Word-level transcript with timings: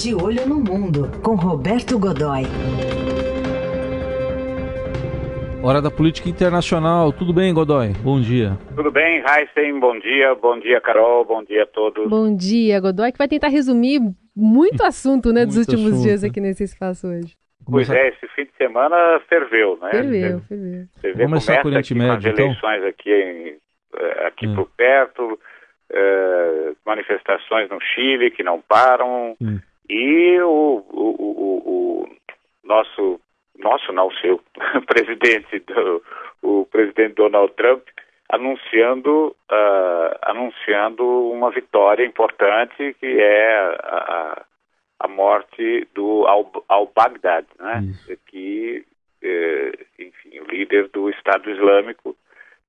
De 0.00 0.14
Olho 0.14 0.46
no 0.46 0.56
Mundo, 0.60 1.10
com 1.22 1.34
Roberto 1.34 1.98
Godoy. 1.98 2.42
Hora 5.62 5.82
da 5.82 5.90
política 5.90 6.28
internacional. 6.28 7.12
Tudo 7.12 7.32
bem, 7.32 7.52
Godoy? 7.52 7.88
Bom 8.02 8.20
dia. 8.20 8.56
Tudo 8.76 8.90
bem, 8.92 9.22
Heisen? 9.26 9.80
Bom 9.80 9.98
dia. 9.98 10.34
Bom 10.36 10.58
dia, 10.60 10.80
Carol. 10.80 11.24
Bom 11.24 11.42
dia 11.42 11.64
a 11.64 11.66
todos. 11.66 12.08
Bom 12.08 12.34
dia, 12.34 12.80
Godoy, 12.80 13.10
que 13.10 13.18
vai 13.18 13.26
tentar 13.28 13.48
resumir 13.48 14.00
muito 14.36 14.82
assunto, 14.84 15.32
né, 15.32 15.44
dos 15.44 15.56
Muito 15.56 15.70
últimos 15.70 15.92
assunto. 15.92 16.04
dias 16.06 16.22
aqui 16.24 16.40
nesse 16.40 16.62
espaço 16.64 17.08
hoje. 17.08 17.34
Pois 17.70 17.90
é, 17.90 18.08
esse 18.08 18.26
fim 18.28 18.44
de 18.44 18.52
semana 18.56 18.96
ferveu, 19.28 19.78
né? 19.82 19.90
Ferveu, 19.90 20.40
ferveu. 20.48 20.84
Você 20.94 21.12
vê, 21.12 21.24
Vamos 21.24 21.44
começar 21.46 21.60
começa 21.60 21.62
com 21.62 21.68
o 21.68 21.70
Oriente 21.70 21.92
aqui 21.92 21.98
Médio, 22.00 22.30
então? 22.30 22.44
eleições 22.46 22.84
aqui, 22.84 23.10
em, 23.10 23.56
eh, 24.00 24.26
aqui 24.28 24.46
Hum. 24.46 24.54
por 24.54 24.70
perto, 24.76 25.38
eh, 25.92 26.72
manifestações 26.86 27.68
no 27.68 27.78
Chile 27.94 28.30
que 28.30 28.42
não 28.42 28.62
param, 28.66 29.34
Sim. 29.42 29.60
E 29.88 30.40
o, 30.40 30.84
o, 30.90 31.16
o, 31.18 32.02
o- 32.02 32.08
nosso, 32.64 33.20
nosso 33.58 33.92
não, 33.92 34.10
seu 34.12 34.40
presidente, 34.86 35.58
do, 35.60 36.02
o 36.42 36.66
presidente 36.66 37.14
Donald 37.14 37.52
Trump, 37.54 37.82
anunciando, 38.28 39.34
ah, 39.50 40.18
anunciando 40.22 41.04
uma 41.30 41.50
vitória 41.50 42.04
importante 42.04 42.94
que 43.00 43.06
é 43.06 43.56
a, 43.82 44.44
a, 45.00 45.08
morte 45.08 45.88
do 45.94 46.26
Al- 46.26 46.64
al-Baghdad, 46.68 47.46
né? 47.58 47.80
Isso. 47.90 48.16
que, 48.26 48.84
eh, 49.22 49.72
enfim, 49.98 50.40
o 50.40 50.44
líder 50.44 50.88
do 50.88 51.08
Estado 51.08 51.50
Islâmico, 51.50 52.14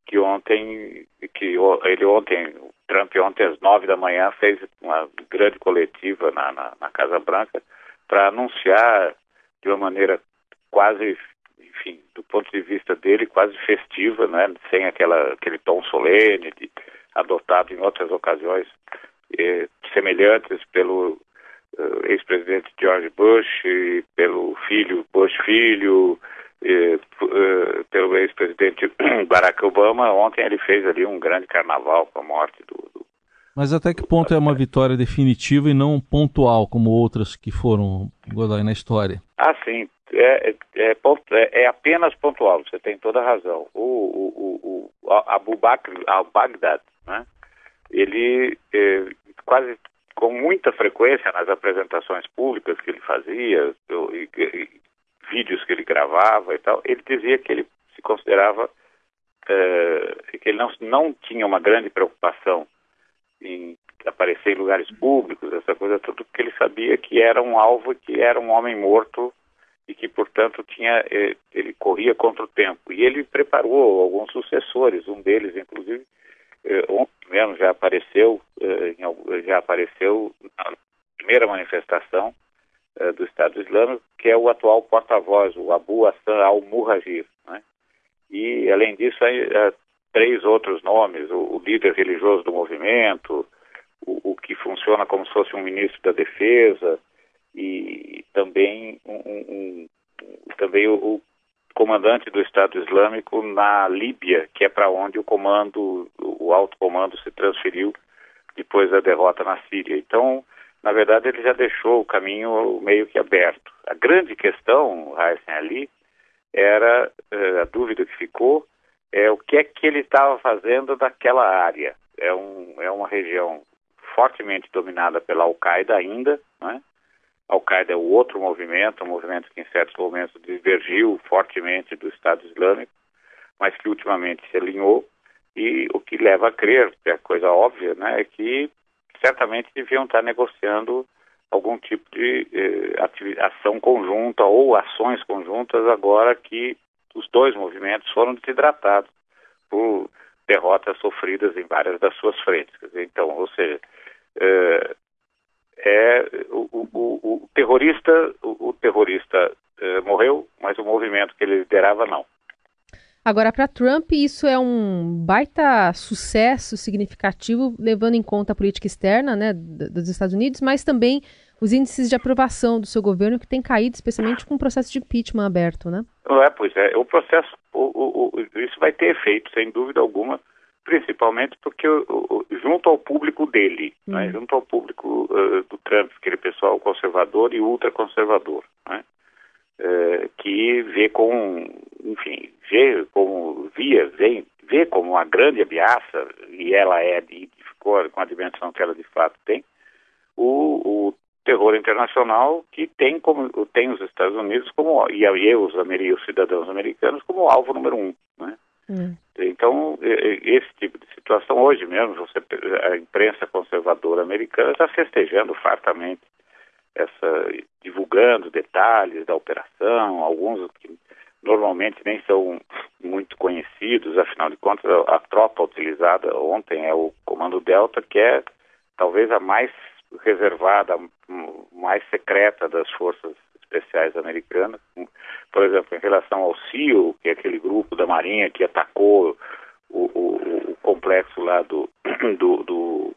que 0.07 0.17
ontem, 0.17 1.05
que 1.35 1.55
ele 1.83 2.05
ontem, 2.05 2.55
Trump 2.89 3.15
ontem 3.17 3.45
às 3.45 3.59
nove 3.59 3.85
da 3.85 3.95
manhã 3.95 4.31
fez 4.39 4.59
uma 4.81 5.07
grande 5.29 5.59
coletiva 5.59 6.31
na, 6.31 6.51
na, 6.51 6.73
na 6.81 6.89
Casa 6.89 7.19
Branca 7.19 7.61
para 8.07 8.29
anunciar 8.29 9.13
de 9.61 9.69
uma 9.69 9.77
maneira 9.77 10.19
quase, 10.71 11.15
enfim, 11.59 12.01
do 12.15 12.23
ponto 12.23 12.49
de 12.51 12.61
vista 12.61 12.95
dele, 12.95 13.27
quase 13.27 13.55
festiva, 13.59 14.27
né, 14.27 14.51
sem 14.71 14.85
aquela, 14.85 15.33
aquele 15.33 15.59
tom 15.59 15.83
solene 15.83 16.51
de, 16.59 16.71
adotado 17.13 17.71
em 17.71 17.79
outras 17.79 18.09
ocasiões 18.11 18.67
eh, 19.37 19.67
semelhantes 19.93 20.59
pelo 20.71 21.21
eh, 21.77 22.11
ex-presidente 22.11 22.71
George 22.79 23.09
Bush 23.15 24.05
pelo 24.15 24.55
filho 24.67 25.05
Bush 25.13 25.35
filho, 25.45 26.19
pelo 27.89 28.17
ex-presidente 28.17 28.91
Barack 29.27 29.63
Obama. 29.65 30.11
Ontem 30.13 30.45
ele 30.45 30.57
fez 30.59 30.85
ali 30.85 31.05
um 31.05 31.19
grande 31.19 31.47
carnaval 31.47 32.07
com 32.07 32.19
a 32.19 32.23
morte 32.23 32.61
do, 32.67 32.75
do 32.93 33.05
Mas 33.55 33.73
até 33.73 33.93
que 33.93 34.05
ponto 34.05 34.33
é 34.33 34.37
uma 34.37 34.53
vitória 34.53 34.97
definitiva 34.97 35.69
e 35.69 35.73
não 35.73 35.99
pontual, 35.99 36.67
como 36.67 36.89
outras 36.89 37.35
que 37.35 37.51
foram, 37.51 38.09
Godoy, 38.33 38.63
na 38.63 38.71
história? 38.71 39.21
Ah, 39.37 39.55
sim. 39.63 39.87
É, 40.11 40.49
é, 40.49 40.55
é 40.75 40.95
é- 41.31 41.61
é 41.63 41.67
apenas 41.67 42.15
pontual, 42.15 42.63
você 42.63 42.79
tem 42.79 42.97
toda 42.97 43.19
a 43.19 43.25
razão. 43.25 43.67
O, 43.73 43.79
o, 43.81 44.33
o, 44.63 44.91
o 45.03 45.13
Abu 45.27 45.55
Bakr 45.55 45.91
al-Baghdad, 46.07 46.81
né? 47.07 47.25
ele 47.91 48.57
eh, 48.73 49.05
quase 49.45 49.77
com 50.15 50.33
muita 50.33 50.71
frequência 50.71 51.31
nas 51.31 51.47
apresentações 51.47 52.25
públicas 52.35 52.79
que 52.81 52.89
ele 52.91 52.99
fazia, 53.01 53.73
e- 54.11 54.29
e- 54.37 54.78
vídeos 55.29 55.63
que 55.63 55.73
ele 55.73 55.83
gravava 55.83 56.53
e 56.53 56.59
tal, 56.59 56.81
ele 56.85 57.01
dizia 57.05 57.37
que 57.37 57.51
ele 57.51 57.67
se 57.95 58.01
considerava 58.01 58.69
eh, 59.47 60.37
que 60.39 60.49
ele 60.49 60.57
não, 60.57 60.71
não 60.79 61.13
tinha 61.13 61.45
uma 61.45 61.59
grande 61.59 61.89
preocupação 61.89 62.67
em 63.41 63.77
aparecer 64.05 64.55
em 64.55 64.59
lugares 64.59 64.89
públicos, 64.97 65.51
essa 65.51 65.73
coisa 65.73 65.99
tudo, 65.99 66.23
porque 66.23 66.41
ele 66.41 66.53
sabia 66.57 66.97
que 66.97 67.21
era 67.21 67.41
um 67.41 67.57
alvo, 67.57 67.95
que 67.95 68.21
era 68.21 68.39
um 68.39 68.49
homem 68.49 68.75
morto 68.75 69.33
e 69.87 69.95
que, 69.95 70.07
portanto, 70.07 70.63
tinha 70.63 71.03
eh, 71.09 71.35
ele 71.51 71.73
corria 71.73 72.13
contra 72.13 72.43
o 72.43 72.47
tempo. 72.47 72.93
E 72.93 73.03
ele 73.03 73.23
preparou 73.23 74.01
alguns 74.01 74.31
sucessores, 74.31 75.07
um 75.07 75.21
deles, 75.21 75.55
inclusive, 75.55 76.05
eh, 76.63 76.85
ontem 76.87 77.11
mesmo 77.29 77.57
já 77.57 77.71
apareceu, 77.71 78.41
já 79.45 79.57
apareceu 79.59 80.33
na 80.57 80.73
primeira 81.17 81.47
manifestação 81.47 82.33
do 83.15 83.23
Estado 83.23 83.61
Islâmico, 83.61 84.03
que 84.19 84.29
é 84.29 84.37
o 84.37 84.49
atual 84.49 84.81
porta-voz, 84.83 85.55
o 85.55 85.71
Abu 85.71 86.05
Hassan 86.05 86.35
al-Muhajir. 86.43 87.25
Né? 87.47 87.63
E, 88.29 88.69
além 88.71 88.95
disso, 88.95 89.23
aí, 89.23 89.39
eh, 89.41 89.73
três 90.13 90.43
outros 90.43 90.83
nomes, 90.83 91.31
o, 91.31 91.37
o 91.55 91.61
líder 91.65 91.93
religioso 91.93 92.43
do 92.43 92.51
movimento, 92.51 93.45
o, 94.05 94.31
o 94.31 94.35
que 94.35 94.55
funciona 94.55 95.05
como 95.05 95.25
se 95.25 95.33
fosse 95.33 95.55
um 95.55 95.63
ministro 95.63 95.99
da 96.03 96.11
defesa 96.11 96.99
e 97.55 98.23
também 98.33 98.99
um, 99.05 99.15
um- 99.15 99.45
um- 99.49 99.89
também 100.57 100.87
o, 100.87 100.95
o 100.95 101.21
comandante 101.73 102.29
do 102.29 102.41
Estado 102.41 102.77
Islâmico 102.83 103.41
na 103.41 103.87
Líbia, 103.87 104.49
que 104.53 104.65
é 104.65 104.69
para 104.69 104.89
onde 104.89 105.17
o 105.17 105.23
comando, 105.23 106.09
o 106.19 106.53
alto 106.53 106.75
comando 106.77 107.17
se 107.19 107.31
transferiu 107.31 107.93
depois 108.55 108.91
da 108.91 108.99
derrota 108.99 109.43
na 109.45 109.57
Síria. 109.69 109.95
Então, 109.97 110.43
na 110.83 110.91
verdade, 110.91 111.29
ele 111.29 111.41
já 111.41 111.53
deixou 111.53 112.01
o 112.01 112.05
caminho 112.05 112.79
meio 112.81 113.07
que 113.07 113.17
aberto. 113.17 113.71
A 113.89 113.95
grande 113.95 114.35
questão, 114.35 115.15
Heisen, 115.19 115.55
ali, 115.55 115.89
era 116.53 117.11
eh, 117.31 117.61
a 117.61 117.65
dúvida 117.65 118.05
que 118.05 118.17
ficou 118.17 118.67
é 119.11 119.31
o 119.31 119.37
que 119.37 119.57
é 119.57 119.63
que 119.63 119.87
ele 119.87 120.01
estava 120.01 120.37
fazendo 120.37 120.95
daquela 120.95 121.43
área. 121.43 121.95
É, 122.19 122.31
um, 122.31 122.75
é 122.79 122.91
uma 122.91 123.07
região 123.07 123.63
fortemente 124.13 124.69
dominada 124.71 125.19
pela 125.19 125.43
Al-Qaeda 125.43 125.95
ainda, 125.95 126.39
né? 126.61 126.83
Al-Qaeda 127.47 127.93
é 127.93 127.95
o 127.95 128.11
outro 128.11 128.39
movimento, 128.39 129.03
um 129.03 129.07
movimento 129.07 129.49
que 129.49 129.59
em 129.59 129.65
certos 129.71 129.95
momentos 129.97 130.39
divergiu 130.43 131.19
fortemente 131.27 131.95
do 131.95 132.09
Estado 132.09 132.45
Islâmico, 132.45 132.91
mas 133.59 133.75
que 133.77 133.89
ultimamente 133.89 134.43
se 134.51 134.57
alinhou, 134.57 135.03
e 135.55 135.87
o 135.95 135.99
que 135.99 136.17
leva 136.17 136.49
a 136.49 136.51
crer, 136.51 136.93
que 137.03 137.09
é 137.09 137.17
coisa 137.17 137.49
óbvia, 137.49 137.95
né, 137.95 138.21
é 138.21 138.23
que 138.23 138.69
certamente 139.25 139.71
deviam 139.73 140.05
estar 140.05 140.21
negociando 140.21 141.07
algum 141.51 141.77
tipo 141.77 142.09
de 142.11 142.47
eh, 142.53 143.41
ação 143.43 143.79
conjunta 143.79 144.43
ou 144.43 144.75
ações 144.75 145.23
conjuntas 145.23 145.85
agora 145.87 146.35
que 146.35 146.77
os 147.15 147.27
dois 147.29 147.55
movimentos 147.55 148.09
foram 148.11 148.35
desidratados 148.35 149.09
por 149.69 150.09
derrotas 150.47 150.97
sofridas 150.99 151.55
em 151.57 151.63
várias 151.65 151.99
das 151.99 152.15
suas 152.17 152.39
frentes. 152.41 152.73
Então, 152.95 153.29
ou 153.29 153.47
seja, 153.49 153.79
eh, 154.39 154.95
é 155.77 156.25
o- 156.49 156.69
o- 156.71 157.43
o 157.43 157.49
terrorista, 157.53 158.33
o, 158.43 158.69
o 158.69 158.73
terrorista 158.73 159.51
eh, 159.81 160.01
morreu, 160.01 160.47
mas 160.61 160.77
o 160.77 160.83
movimento 160.83 161.33
que 161.35 161.43
ele 161.43 161.59
liderava 161.59 162.05
não. 162.05 162.25
Agora, 163.23 163.51
para 163.51 163.67
Trump, 163.67 164.11
isso 164.11 164.47
é 164.47 164.57
um 164.57 165.23
baita 165.25 165.91
sucesso 165.93 166.77
significativo, 166.77 167.75
levando 167.77 168.15
em 168.15 168.23
conta 168.23 168.53
a 168.53 168.55
política 168.55 168.87
externa 168.87 169.35
né, 169.35 169.53
dos 169.53 170.07
Estados 170.07 170.33
Unidos, 170.33 170.61
mas 170.61 170.83
também 170.83 171.21
os 171.61 171.73
índices 171.73 172.07
de 172.09 172.15
aprovação 172.15 172.79
do 172.79 172.87
seu 172.87 173.01
governo 173.01 173.37
que 173.37 173.45
tem 173.47 173.61
caído, 173.61 173.93
especialmente 173.95 174.45
com 174.45 174.55
o 174.55 174.59
processo 174.59 174.91
de 174.91 174.99
impeachment 174.99 175.45
aberto, 175.45 175.89
né? 175.91 176.05
É, 176.29 176.49
pois 176.49 176.71
é, 176.77 176.95
o 176.95 177.03
processo, 177.03 177.49
o- 177.73 177.91
o- 177.93 178.31
o- 178.33 178.59
isso 178.59 178.79
vai 178.79 178.93
ter 178.93 179.07
efeito, 179.11 179.51
sem 179.53 179.69
dúvida 179.69 179.99
alguma, 179.99 180.39
principalmente 180.85 181.57
porque 181.61 181.85
junto 182.63 182.87
ao 182.89 182.97
público 182.97 183.45
dele, 183.45 183.93
né, 184.07 184.27
Hum. 184.29 184.31
junto 184.31 184.55
ao 184.55 184.61
público 184.61 185.27
eh, 185.31 185.63
do 185.69 185.77
Trump, 185.83 186.09
aquele 186.17 186.37
pessoal 186.37 186.79
conservador 186.79 187.53
e 187.53 187.59
ultraconservador, 187.59 188.63
né, 188.89 189.03
eh, 189.79 190.29
que 190.37 190.81
vê 190.83 191.09
com, 191.09 191.65
enfim, 192.03 192.51
vê 192.69 193.05
como 193.11 193.69
via, 193.75 194.07
vê, 194.07 194.43
vê 194.63 194.85
como 194.85 195.11
uma 195.11 195.25
grande 195.25 195.61
ameaça, 195.61 196.27
e 196.49 196.73
ela 196.73 197.01
é, 197.01 197.23
e 197.29 197.49
ficou 197.69 198.09
com 198.09 198.21
a 198.21 198.25
dimensão 198.25 198.71
que 198.71 198.81
ela 198.83 198.93
de 198.93 199.03
fato 199.03 199.39
tem, 199.45 199.63
o, 200.35 201.07
o 201.09 201.13
terror 201.43 201.75
internacional 201.75 202.63
que 202.71 202.85
tem 202.87 203.19
como 203.19 203.49
tem 203.73 203.89
os 203.89 204.01
Estados 204.01 204.37
Unidos 204.37 204.69
como 204.75 205.09
e, 205.09 205.23
e 205.23 205.55
os, 205.55 205.75
ameri- 205.77 206.13
os 206.13 206.23
cidadãos 206.23 206.69
americanos 206.69 207.23
como 207.23 207.49
alvo 207.49 207.73
número 207.73 207.95
um, 207.97 208.13
né? 208.37 208.57
Hum. 208.89 209.15
Então 209.37 209.97
esse 210.01 210.67
tipo 210.79 210.97
de 210.97 211.05
situação 211.13 211.57
hoje 211.57 211.85
mesmo 211.85 212.15
você 212.15 212.39
a 212.83 212.97
imprensa 212.97 213.47
conservadora 213.47 214.21
americana 214.21 214.71
está 214.71 214.87
festejando 214.87 215.53
fartamente 215.55 216.21
essa 217.01 217.51
divulgando 217.81 218.49
detalhes 218.51 219.25
da 219.25 219.35
operação, 219.35 220.23
alguns 220.23 220.69
que 220.79 220.97
normalmente 221.41 222.01
nem 222.05 222.21
são 222.23 222.59
muito 223.03 223.37
conhecidos, 223.37 224.17
afinal 224.17 224.49
de 224.49 224.57
contas 224.57 224.89
a, 224.91 225.15
a 225.15 225.19
tropa 225.19 225.63
utilizada 225.63 226.35
ontem 226.37 226.85
é 226.85 226.93
o 226.93 227.13
Comando 227.25 227.59
Delta, 227.61 228.01
que 228.01 228.19
é 228.19 228.43
talvez 228.97 229.31
a 229.31 229.39
mais 229.39 229.71
reservada, 230.23 230.97
mais 231.71 232.03
secreta 232.09 232.67
das 232.67 232.89
forças 232.91 233.33
especiais 233.61 234.15
americanas. 234.17 234.81
Por 235.51 235.63
exemplo, 235.63 235.95
em 235.95 236.01
relação 236.01 236.41
ao 236.41 236.55
CIO, 236.69 237.15
que 237.21 237.29
é 237.29 237.31
aquele 237.33 237.59
grupo 237.59 237.95
da 237.95 238.05
Marinha 238.07 238.49
que 238.49 238.63
atacou 238.63 239.37
o, 239.89 240.05
o- 240.13 240.71
o 240.71 240.75
complexo 240.81 241.39
lá 241.41 241.61
do, 241.61 241.87
do, 242.37 242.63
do 242.63 243.15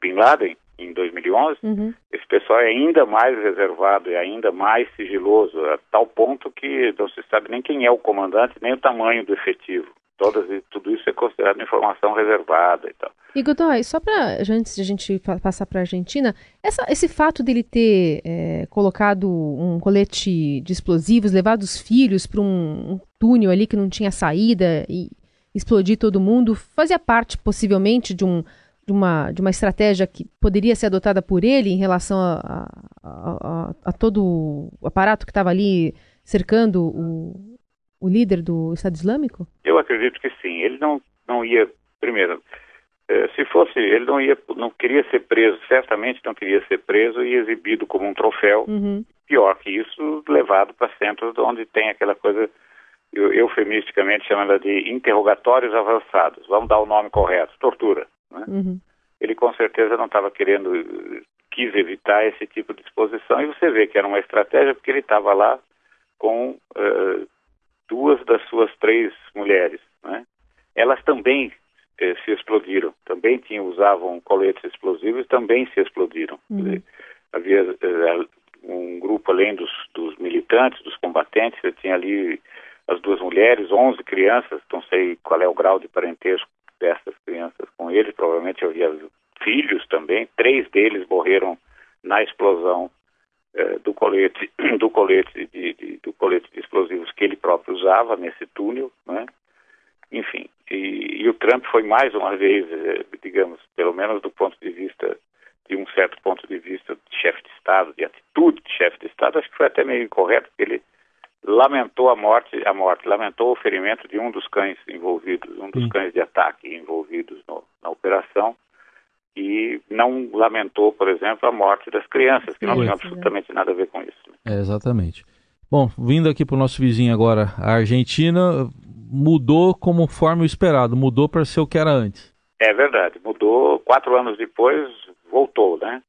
Bin 0.00 0.14
Laden, 0.14 0.56
em 0.78 0.92
2011, 0.92 1.58
uhum. 1.62 1.94
esse 2.12 2.26
pessoal 2.26 2.60
é 2.60 2.68
ainda 2.68 3.06
mais 3.06 3.36
reservado 3.38 4.10
e 4.10 4.16
ainda 4.16 4.50
mais 4.50 4.88
sigiloso, 4.96 5.58
a 5.66 5.78
tal 5.90 6.06
ponto 6.06 6.50
que 6.50 6.94
não 6.98 7.08
se 7.08 7.22
sabe 7.30 7.50
nem 7.50 7.62
quem 7.62 7.84
é 7.84 7.90
o 7.90 7.98
comandante, 7.98 8.54
nem 8.60 8.72
o 8.72 8.78
tamanho 8.78 9.24
do 9.24 9.32
efetivo. 9.32 9.86
Todas, 10.18 10.46
tudo 10.70 10.90
isso 10.92 11.08
é 11.08 11.12
considerado 11.12 11.60
informação 11.60 12.12
reservada 12.12 12.88
e 12.88 12.94
tal. 12.94 13.10
E 13.34 13.42
Godoy, 13.42 13.82
só 13.82 13.98
para 13.98 14.38
antes 14.50 14.76
de 14.76 14.82
a 14.82 14.84
gente 14.84 15.18
passar 15.42 15.66
para 15.66 15.80
a 15.80 15.82
Argentina, 15.82 16.34
essa, 16.62 16.84
esse 16.88 17.08
fato 17.08 17.42
dele 17.42 17.62
ter 17.62 18.20
é, 18.24 18.66
colocado 18.68 19.28
um 19.28 19.80
colete 19.80 20.60
de 20.60 20.72
explosivos, 20.72 21.32
levado 21.32 21.62
os 21.62 21.80
filhos 21.80 22.26
para 22.26 22.40
um, 22.40 22.92
um 22.92 23.00
túnel 23.18 23.50
ali 23.50 23.66
que 23.66 23.74
não 23.74 23.88
tinha 23.88 24.10
saída 24.10 24.84
e 24.88 25.10
explodir 25.54 25.98
todo 25.98 26.20
mundo, 26.20 26.54
fazia 26.54 26.98
parte 26.98 27.36
possivelmente 27.38 28.14
de 28.14 28.24
um 28.24 28.44
de 28.86 28.92
uma, 28.92 29.30
de 29.32 29.40
uma 29.40 29.50
estratégia 29.50 30.06
que 30.06 30.24
poderia 30.40 30.74
ser 30.74 30.86
adotada 30.86 31.22
por 31.22 31.44
ele 31.44 31.70
em 31.70 31.78
relação 31.78 32.18
a, 32.18 32.66
a, 33.02 33.10
a, 33.10 33.74
a 33.86 33.92
todo 33.92 34.22
o 34.80 34.86
aparato 34.86 35.24
que 35.24 35.30
estava 35.30 35.50
ali 35.50 35.94
cercando 36.24 36.82
o, 36.82 37.56
o 38.00 38.08
líder 38.08 38.42
do 38.42 38.72
Estado 38.74 38.96
Islâmico? 38.96 39.46
Eu 39.64 39.78
acredito 39.78 40.20
que 40.20 40.30
sim. 40.42 40.60
Ele 40.60 40.78
não, 40.78 41.00
não 41.26 41.44
ia, 41.44 41.70
primeiro, 42.00 42.42
eh, 43.08 43.28
se 43.36 43.44
fosse, 43.46 43.78
ele 43.78 44.04
não 44.04 44.20
ia, 44.20 44.36
não 44.56 44.70
queria 44.70 45.08
ser 45.10 45.20
preso, 45.20 45.58
certamente 45.68 46.20
não 46.24 46.34
queria 46.34 46.64
ser 46.66 46.78
preso 46.78 47.22
e 47.22 47.34
exibido 47.34 47.86
como 47.86 48.06
um 48.06 48.14
troféu. 48.14 48.64
Uhum. 48.68 49.04
Pior 49.26 49.56
que 49.58 49.70
isso, 49.70 50.24
levado 50.28 50.74
para 50.74 50.92
centros 50.98 51.36
onde 51.38 51.64
tem 51.66 51.88
aquela 51.90 52.14
coisa 52.14 52.50
eufemisticamente 53.14 54.26
chamada 54.26 54.58
de 54.58 54.90
interrogatórios 54.90 55.74
avançados. 55.74 56.46
Vamos 56.48 56.68
dar 56.68 56.80
o 56.80 56.86
nome 56.86 57.10
correto, 57.10 57.52
tortura. 57.60 58.06
Né? 58.32 58.44
Uhum. 58.48 58.80
Ele 59.20 59.34
com 59.34 59.52
certeza 59.54 59.96
não 59.96 60.06
estava 60.06 60.30
querendo, 60.30 60.72
quis 61.50 61.74
evitar 61.74 62.26
esse 62.26 62.46
tipo 62.46 62.74
de 62.74 62.82
exposição 62.82 63.40
e 63.40 63.46
você 63.46 63.70
vê 63.70 63.86
que 63.86 63.98
era 63.98 64.08
uma 64.08 64.18
estratégia 64.18 64.74
porque 64.74 64.90
ele 64.90 65.00
estava 65.00 65.32
lá 65.32 65.58
com 66.18 66.50
uh, 66.50 67.28
duas 67.88 68.24
das 68.24 68.42
suas 68.48 68.74
três 68.78 69.12
mulheres. 69.34 69.80
Né? 70.02 70.26
Elas 70.74 71.02
também 71.04 71.48
uh, 71.48 72.24
se 72.24 72.32
explodiram, 72.32 72.94
também 73.04 73.38
tinham, 73.38 73.66
usavam 73.66 74.20
coletes 74.20 74.64
explosivos, 74.64 75.26
também 75.28 75.68
se 75.72 75.80
explodiram. 75.80 76.38
Uhum. 76.50 76.82
Havia 77.32 77.62
uh, 77.62 78.28
um 78.64 78.98
grupo 78.98 79.30
além 79.30 79.54
dos, 79.54 79.70
dos 79.94 80.16
militantes, 80.16 80.82
dos 80.82 80.96
combatentes, 80.96 81.60
tinha 81.80 81.94
ali 81.94 82.40
as 82.88 83.00
duas 83.00 83.20
mulheres, 83.20 83.70
11 83.70 84.02
crianças, 84.02 84.60
não 84.72 84.82
sei 84.82 85.16
qual 85.22 85.40
é 85.40 85.48
o 85.48 85.54
grau 85.54 85.78
de 85.78 85.88
parentesco 85.88 86.48
dessas 86.80 87.14
crianças 87.24 87.61
ele, 87.94 88.12
provavelmente 88.12 88.64
havia 88.64 88.90
filhos 89.42 89.86
também, 89.88 90.28
três 90.36 90.68
deles 90.70 91.06
morreram 91.08 91.58
na 92.02 92.22
explosão 92.22 92.90
eh, 93.54 93.78
do 93.80 93.92
colete, 93.92 94.50
do 94.78 94.90
colete 94.90 95.46
de, 95.46 95.74
de, 95.74 96.00
do 96.02 96.12
colete 96.14 96.50
de 96.52 96.60
explosivos 96.60 97.10
que 97.12 97.24
ele 97.24 97.36
próprio 97.36 97.74
usava 97.74 98.16
nesse 98.16 98.46
túnel, 98.46 98.90
né? 99.06 99.26
Enfim, 100.10 100.48
e, 100.70 101.22
e 101.22 101.28
o 101.28 101.34
Trump 101.34 101.64
foi 101.66 101.82
mais 101.82 102.14
uma 102.14 102.36
vez, 102.36 102.66
eh, 102.70 103.04
digamos, 103.22 103.60
pelo 103.76 103.92
menos 103.92 104.20
do 104.22 104.30
ponto 104.30 104.56
de 104.60 104.70
vista 104.70 105.16
de 105.68 105.76
um 105.76 105.86
certo 105.88 106.20
ponto 106.22 106.46
de 106.46 106.58
vista 106.58 106.94
de 106.94 107.16
chefe 107.16 107.42
de 107.42 107.50
Estado, 107.56 107.94
de 107.96 108.04
atitude 108.04 108.60
de 108.62 108.72
chefe 108.72 108.98
de 109.00 109.06
Estado, 109.06 109.38
acho 109.38 109.50
que 109.50 109.56
foi 109.56 109.66
até 109.66 109.84
meio 109.84 110.02
incorreto, 110.02 110.48
porque 110.48 110.62
ele 110.62 110.82
lamentou 111.44 112.10
a 112.10 112.16
morte, 112.16 112.60
a 112.66 112.74
morte, 112.74 113.08
lamentou 113.08 113.52
o 113.52 113.56
ferimento 113.56 114.06
de 114.08 114.18
um 114.18 114.30
dos 114.30 114.46
cães 114.48 114.78
envolvidos, 114.88 115.58
um 115.58 115.70
dos 115.70 115.84
Sim. 115.84 115.88
cães 115.88 116.12
de 116.12 116.20
ataque 116.20 116.74
envolvidos 116.74 117.42
no, 117.46 117.64
na 117.82 117.90
operação, 117.90 118.56
e 119.36 119.80
não 119.90 120.28
lamentou, 120.32 120.92
por 120.92 121.08
exemplo, 121.08 121.48
a 121.48 121.52
morte 121.52 121.90
das 121.90 122.06
crianças, 122.06 122.56
que 122.56 122.66
não 122.66 122.76
tinha 122.76 122.92
absolutamente 122.92 123.52
nada 123.52 123.70
a 123.70 123.74
ver 123.74 123.86
com 123.88 124.02
isso. 124.02 124.30
É, 124.46 124.54
exatamente. 124.54 125.24
Bom, 125.70 125.88
vindo 125.98 126.28
aqui 126.28 126.44
para 126.44 126.54
o 126.54 126.58
nosso 126.58 126.80
vizinho 126.82 127.14
agora, 127.14 127.54
a 127.58 127.72
Argentina 127.72 128.68
mudou 129.10 129.74
conforme 129.74 130.42
o 130.42 130.46
esperado, 130.46 130.94
mudou 130.94 131.28
para 131.28 131.44
ser 131.44 131.60
o 131.60 131.66
que 131.66 131.78
era 131.78 131.90
antes. 131.90 132.32
É 132.60 132.72
verdade, 132.74 133.18
mudou, 133.24 133.78
quatro 133.80 134.16
anos 134.16 134.36
depois 134.36 134.88
voltou, 135.30 135.78
né? 135.78 136.02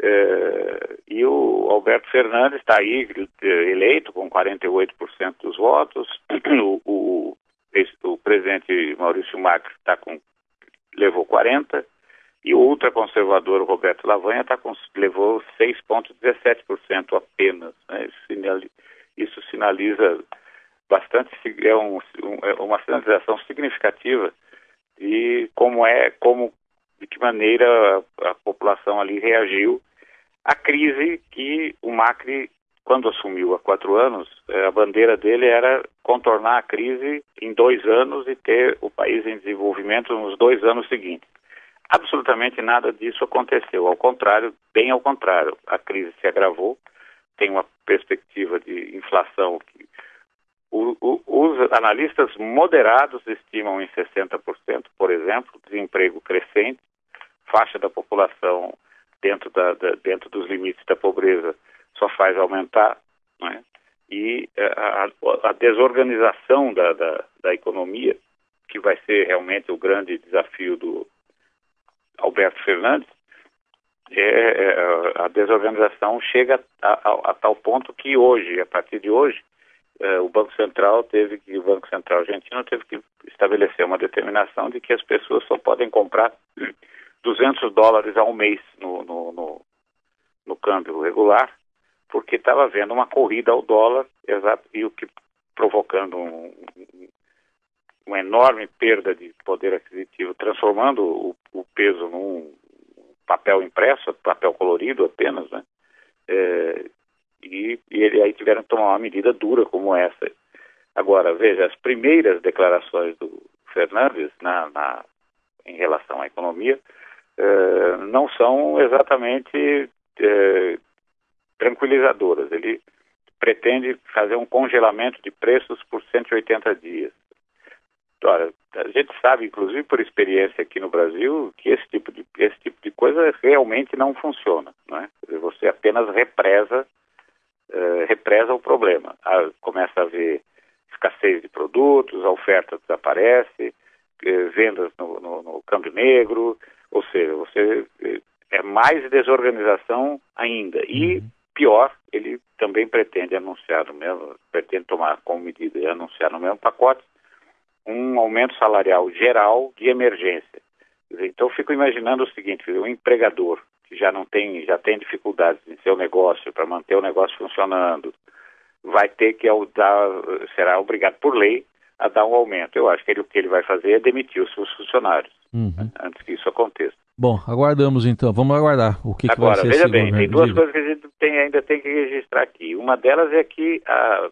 É, 0.00 0.96
e 1.08 1.24
o 1.24 1.68
Alberto 1.70 2.08
Fernandes 2.10 2.60
está 2.60 2.78
aí 2.78 3.08
eleito 3.42 4.12
com 4.12 4.30
48% 4.30 5.34
dos 5.42 5.56
votos. 5.56 6.08
O, 6.60 6.80
o, 6.84 7.36
o 8.04 8.18
presidente 8.18 8.96
Maurício 8.98 9.38
Macri 9.38 9.72
tá 9.84 9.96
com, 9.96 10.18
levou 10.98 11.26
40% 11.26 11.84
e 12.44 12.54
o 12.54 12.58
ultraconservador 12.58 13.64
Roberto 13.64 14.06
Lavanha 14.06 14.44
tá 14.44 14.56
com, 14.56 14.72
levou 14.96 15.42
6,17% 15.58 17.16
apenas. 17.16 17.74
Né? 17.88 18.06
Isso, 18.06 18.16
sinaliza, 18.26 18.70
isso, 19.16 19.42
sinaliza, 19.50 20.24
bastante, 20.88 21.30
é, 21.44 21.76
um, 21.76 21.98
é 22.42 22.54
uma 22.54 22.82
sinalização 22.84 23.38
significativa 23.40 24.32
de 24.98 25.50
como 25.54 25.86
é, 25.86 26.10
como 26.12 26.52
de 27.00 27.06
que 27.06 27.18
maneira 27.18 27.98
a, 28.22 28.30
a 28.30 28.34
população 28.34 29.00
ali 29.00 29.18
reagiu 29.18 29.80
a 30.44 30.54
crise 30.54 31.20
que 31.30 31.74
o 31.82 31.92
Macri, 31.92 32.50
quando 32.88 33.10
assumiu 33.10 33.54
há 33.54 33.58
quatro 33.58 33.96
anos, 33.96 34.26
eh, 34.48 34.66
a 34.66 34.70
bandeira 34.70 35.14
dele 35.14 35.44
era 35.44 35.84
contornar 36.02 36.56
a 36.56 36.62
crise 36.62 37.22
em 37.38 37.52
dois 37.52 37.84
anos 37.84 38.26
e 38.26 38.34
ter 38.34 38.78
o 38.80 38.88
país 38.88 39.26
em 39.26 39.36
desenvolvimento 39.36 40.14
nos 40.14 40.38
dois 40.38 40.64
anos 40.64 40.88
seguintes. 40.88 41.28
Absolutamente 41.90 42.62
nada 42.62 42.90
disso 42.90 43.22
aconteceu. 43.22 43.86
Ao 43.86 43.94
contrário, 43.94 44.54
bem 44.72 44.90
ao 44.90 45.00
contrário, 45.00 45.54
a 45.66 45.78
crise 45.78 46.14
se 46.18 46.26
agravou. 46.26 46.78
Tem 47.36 47.50
uma 47.50 47.66
perspectiva 47.84 48.58
de 48.58 48.96
inflação 48.96 49.58
que 49.58 49.86
o, 50.70 50.96
o, 50.98 51.20
os 51.26 51.70
analistas 51.72 52.34
moderados 52.38 53.20
estimam 53.26 53.82
em 53.82 53.88
60%, 53.88 54.40
por 54.96 55.10
exemplo, 55.10 55.60
desemprego 55.66 56.22
crescente, 56.22 56.80
faixa 57.52 57.78
da 57.78 57.90
população 57.90 58.72
dentro, 59.20 59.50
da, 59.50 59.74
da, 59.74 59.90
dentro 60.02 60.30
dos 60.30 60.48
limites 60.48 60.82
da 60.86 60.96
pobreza 60.96 61.54
só 61.98 62.08
faz 62.08 62.36
aumentar, 62.36 62.98
né? 63.40 63.62
e 64.10 64.48
é, 64.56 64.66
a, 64.66 65.08
a 65.44 65.52
desorganização 65.52 66.72
da, 66.72 66.92
da, 66.94 67.24
da, 67.42 67.54
economia, 67.54 68.16
que 68.68 68.78
vai 68.78 68.98
ser 69.04 69.26
realmente 69.26 69.70
o 69.70 69.76
grande 69.76 70.18
desafio 70.18 70.76
do 70.76 71.06
Alberto 72.18 72.62
Fernandes, 72.64 73.08
é, 74.10 74.20
é, 74.20 75.22
a 75.22 75.28
desorganização 75.28 76.20
chega 76.20 76.62
a, 76.80 76.88
a, 76.88 77.30
a, 77.30 77.34
tal 77.34 77.54
ponto 77.54 77.92
que 77.92 78.16
hoje, 78.16 78.58
a 78.60 78.66
partir 78.66 79.00
de 79.00 79.10
hoje, 79.10 79.38
é, 80.00 80.18
o 80.20 80.28
Banco 80.30 80.54
Central 80.54 81.04
teve 81.04 81.38
que, 81.38 81.58
o 81.58 81.62
Banco 81.62 81.88
Central 81.88 82.20
argentino 82.20 82.64
teve 82.64 82.84
que 82.86 83.00
estabelecer 83.26 83.84
uma 83.84 83.98
determinação 83.98 84.70
de 84.70 84.80
que 84.80 84.94
as 84.94 85.02
pessoas 85.02 85.44
só 85.44 85.58
podem 85.58 85.90
comprar 85.90 86.32
200 87.22 87.74
dólares 87.74 88.16
ao 88.16 88.32
mês 88.32 88.60
no, 88.80 89.02
no, 89.02 89.32
no, 89.32 89.60
no 90.46 90.56
câmbio 90.56 91.02
regular, 91.02 91.52
porque 92.08 92.36
estava 92.36 92.64
havendo 92.64 92.94
uma 92.94 93.06
corrida 93.06 93.52
ao 93.52 93.62
dólar, 93.62 94.06
exato, 94.26 94.68
e 94.72 94.84
o 94.84 94.90
que 94.90 95.06
provocando 95.54 96.16
um, 96.16 96.52
uma 98.06 98.20
enorme 98.20 98.66
perda 98.66 99.14
de 99.14 99.34
poder 99.44 99.74
aquisitivo, 99.74 100.34
transformando 100.34 101.02
o, 101.02 101.36
o 101.52 101.64
peso 101.74 102.08
num 102.08 102.54
papel 103.26 103.62
impresso, 103.62 104.14
papel 104.14 104.54
colorido 104.54 105.04
apenas, 105.04 105.50
né? 105.50 105.62
É, 106.28 106.84
e, 107.42 107.78
e 107.90 108.02
ele, 108.02 108.22
aí 108.22 108.32
tiveram 108.32 108.62
que 108.62 108.68
tomar 108.68 108.88
uma 108.88 108.98
medida 108.98 109.32
dura 109.32 109.64
como 109.66 109.94
essa. 109.94 110.30
Agora, 110.94 111.34
veja, 111.34 111.66
as 111.66 111.74
primeiras 111.76 112.40
declarações 112.42 113.16
do 113.18 113.42
Fernandes 113.72 114.30
na, 114.40 114.70
na 114.70 115.04
em 115.64 115.76
relação 115.76 116.20
à 116.22 116.26
economia 116.26 116.78
eh, 117.36 117.96
não 118.08 118.28
são 118.30 118.80
exatamente 118.80 119.88
eh, 120.18 120.78
tranquilizadoras. 121.58 122.50
Ele 122.52 122.80
pretende 123.38 123.98
fazer 124.12 124.36
um 124.36 124.46
congelamento 124.46 125.20
de 125.22 125.30
preços 125.30 125.82
por 125.90 126.02
180 126.10 126.74
dias. 126.76 127.12
Ora, 128.24 128.52
a 128.74 128.88
gente 128.88 129.12
sabe, 129.20 129.46
inclusive 129.46 129.84
por 129.84 130.00
experiência 130.00 130.62
aqui 130.62 130.80
no 130.80 130.88
Brasil, 130.88 131.54
que 131.56 131.70
esse 131.70 131.86
tipo 131.88 132.10
de, 132.10 132.26
esse 132.38 132.58
tipo 132.60 132.76
de 132.82 132.90
coisa 132.90 133.32
realmente 133.42 133.96
não 133.96 134.12
funciona. 134.14 134.74
Né? 134.90 135.08
Você 135.40 135.68
apenas 135.68 136.12
represa, 136.14 136.86
uh, 137.70 138.06
represa 138.08 138.52
o 138.52 138.60
problema. 138.60 139.16
Ah, 139.24 139.48
começa 139.60 140.00
a 140.00 140.02
haver 140.02 140.42
escassez 140.92 141.42
de 141.42 141.48
produtos, 141.48 142.24
a 142.24 142.30
oferta 142.30 142.78
desaparece, 142.78 143.72
uh, 144.26 144.50
vendas 144.50 144.92
no, 144.98 145.20
no, 145.20 145.42
no 145.42 145.62
câmbio 145.62 145.92
negro, 145.92 146.58
ou 146.90 147.04
seja, 147.04 147.34
você 147.34 147.86
eh, 148.02 148.20
é 148.50 148.62
mais 148.62 149.08
desorganização 149.10 150.20
ainda. 150.34 150.80
E 150.86 151.18
uhum. 151.18 151.30
Pior, 151.58 151.90
ele 152.12 152.40
também 152.56 152.86
pretende 152.86 153.34
anunciar 153.34 153.84
no 153.86 153.94
mesmo, 153.94 154.36
pretende 154.52 154.84
tomar 154.84 155.20
como 155.24 155.44
medida 155.44 155.76
e 155.76 155.86
anunciar 155.86 156.30
no 156.30 156.38
mesmo 156.38 156.56
pacote 156.56 157.02
um 157.84 158.18
aumento 158.20 158.54
salarial 158.54 159.10
geral 159.10 159.72
de 159.76 159.88
emergência. 159.88 160.62
Então, 161.10 161.48
eu 161.48 161.54
fico 161.54 161.72
imaginando 161.72 162.22
o 162.22 162.30
seguinte: 162.30 162.70
um 162.70 162.86
empregador 162.86 163.60
que 163.88 163.96
já 163.96 164.12
não 164.12 164.24
tem, 164.24 164.64
já 164.64 164.78
tem 164.78 164.98
dificuldades 164.98 165.60
em 165.66 165.76
seu 165.78 165.96
negócio 165.96 166.52
para 166.52 166.66
manter 166.66 166.94
o 166.94 167.02
negócio 167.02 167.36
funcionando, 167.36 168.14
vai 168.84 169.08
ter 169.08 169.32
que 169.32 169.48
dar, 169.74 170.08
será 170.54 170.78
obrigado 170.78 171.14
por 171.14 171.34
lei 171.34 171.66
a 171.98 172.08
dar 172.08 172.24
um 172.24 172.34
aumento. 172.34 172.76
Eu 172.76 172.88
acho 172.88 173.04
que 173.04 173.10
ele, 173.10 173.20
o 173.20 173.24
que 173.24 173.38
ele 173.38 173.48
vai 173.48 173.64
fazer 173.64 173.92
é 173.92 173.98
demitir 173.98 174.42
os 174.42 174.54
seus 174.54 174.70
funcionários 174.74 175.32
uhum. 175.52 175.72
né, 175.76 175.90
antes 176.00 176.22
que 176.22 176.34
isso 176.34 176.48
aconteça. 176.48 176.94
Bom, 177.18 177.36
aguardamos 177.48 178.06
então. 178.06 178.32
Vamos 178.32 178.56
aguardar 178.56 179.04
o 179.04 179.12
que, 179.12 179.26
Agora, 179.28 179.60
que 179.60 179.66
vai 179.66 179.72
ser 179.72 179.88
veja 179.88 179.88
bem, 179.88 180.12
tem 180.12 180.28
duas 180.28 180.52
coisas 180.52 180.70
que 180.70 180.78
a 180.78 180.88
gente 180.88 181.08
tem, 181.18 181.36
ainda 181.36 181.60
tem 181.60 181.80
que 181.80 181.88
registrar 181.88 182.42
aqui. 182.42 182.76
Uma 182.76 182.96
delas 182.96 183.32
é 183.32 183.42
que 183.42 183.82
a 183.84 184.30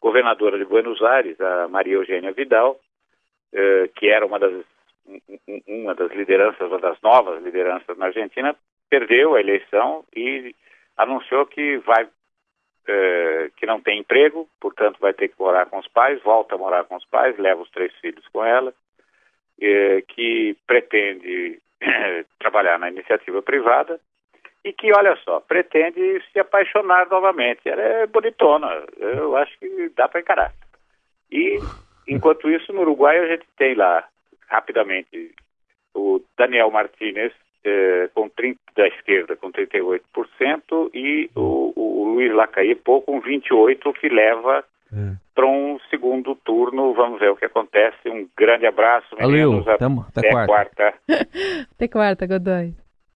governadora 0.00 0.58
de 0.58 0.64
Buenos 0.64 1.00
Aires, 1.02 1.40
a 1.40 1.68
Maria 1.68 1.94
Eugênia 1.94 2.32
Vidal, 2.32 2.80
eh, 3.52 3.88
que 3.94 4.08
era 4.08 4.26
uma 4.26 4.40
das 4.40 4.52
uma 5.68 5.94
das 5.94 6.10
lideranças, 6.10 6.66
uma 6.66 6.80
das 6.80 7.00
novas 7.00 7.40
lideranças 7.44 7.96
na 7.96 8.06
Argentina, 8.06 8.56
perdeu 8.90 9.36
a 9.36 9.40
eleição 9.40 10.04
e 10.14 10.52
anunciou 10.96 11.46
que 11.46 11.78
vai 11.78 12.08
eh, 12.88 13.50
que 13.56 13.66
não 13.66 13.80
tem 13.80 14.00
emprego, 14.00 14.48
portanto 14.60 14.98
vai 15.00 15.14
ter 15.14 15.28
que 15.28 15.38
morar 15.38 15.66
com 15.66 15.78
os 15.78 15.86
pais, 15.88 16.20
volta 16.22 16.56
a 16.56 16.58
morar 16.58 16.84
com 16.84 16.96
os 16.96 17.04
pais, 17.04 17.38
leva 17.38 17.62
os 17.62 17.70
três 17.70 17.94
filhos 18.00 18.26
com 18.32 18.44
ela, 18.44 18.74
eh, 19.60 20.02
que 20.08 20.56
pretende 20.66 21.60
trabalhar 22.38 22.78
na 22.78 22.90
iniciativa 22.90 23.42
privada 23.42 24.00
e 24.64 24.72
que, 24.72 24.92
olha 24.92 25.16
só, 25.24 25.40
pretende 25.40 26.22
se 26.32 26.40
apaixonar 26.40 27.08
novamente. 27.08 27.60
Ela 27.64 27.82
é 27.82 28.06
bonitona, 28.06 28.84
eu 28.98 29.36
acho 29.36 29.56
que 29.58 29.90
dá 29.96 30.08
para 30.08 30.20
encarar. 30.20 30.52
E, 31.30 31.58
enquanto 32.08 32.50
isso, 32.50 32.72
no 32.72 32.80
Uruguai 32.82 33.18
a 33.18 33.26
gente 33.28 33.46
tem 33.56 33.74
lá, 33.74 34.06
rapidamente, 34.48 35.34
o 35.94 36.20
Daniel 36.36 36.70
Martinez, 36.70 37.32
eh, 37.64 38.08
com 38.14 38.28
30, 38.28 38.60
da 38.76 38.86
esquerda 38.86 39.34
com 39.34 39.50
38% 39.50 40.90
e 40.94 41.30
o, 41.34 41.72
o 41.74 42.04
Luiz 42.14 42.32
Lacaípo 42.32 43.02
com 43.02 43.20
28%, 43.20 43.92
que 43.98 44.08
leva 44.08 44.64
é. 44.96 45.16
para 45.34 45.46
um 45.46 45.78
segundo 45.90 46.34
turno. 46.36 46.94
Vamos 46.94 47.20
ver 47.20 47.30
o 47.30 47.36
que 47.36 47.44
acontece. 47.44 48.08
Um 48.08 48.28
grande 48.36 48.66
abraço, 48.66 49.14
meninos. 49.18 49.64
Valeu, 49.64 49.74
até, 49.74 49.84
até, 49.84 50.28
até 50.28 50.30
quarta. 50.30 50.46
quarta. 50.46 50.94
até 51.72 51.88
quarta, 51.88 52.26
Godoy. 52.26 52.85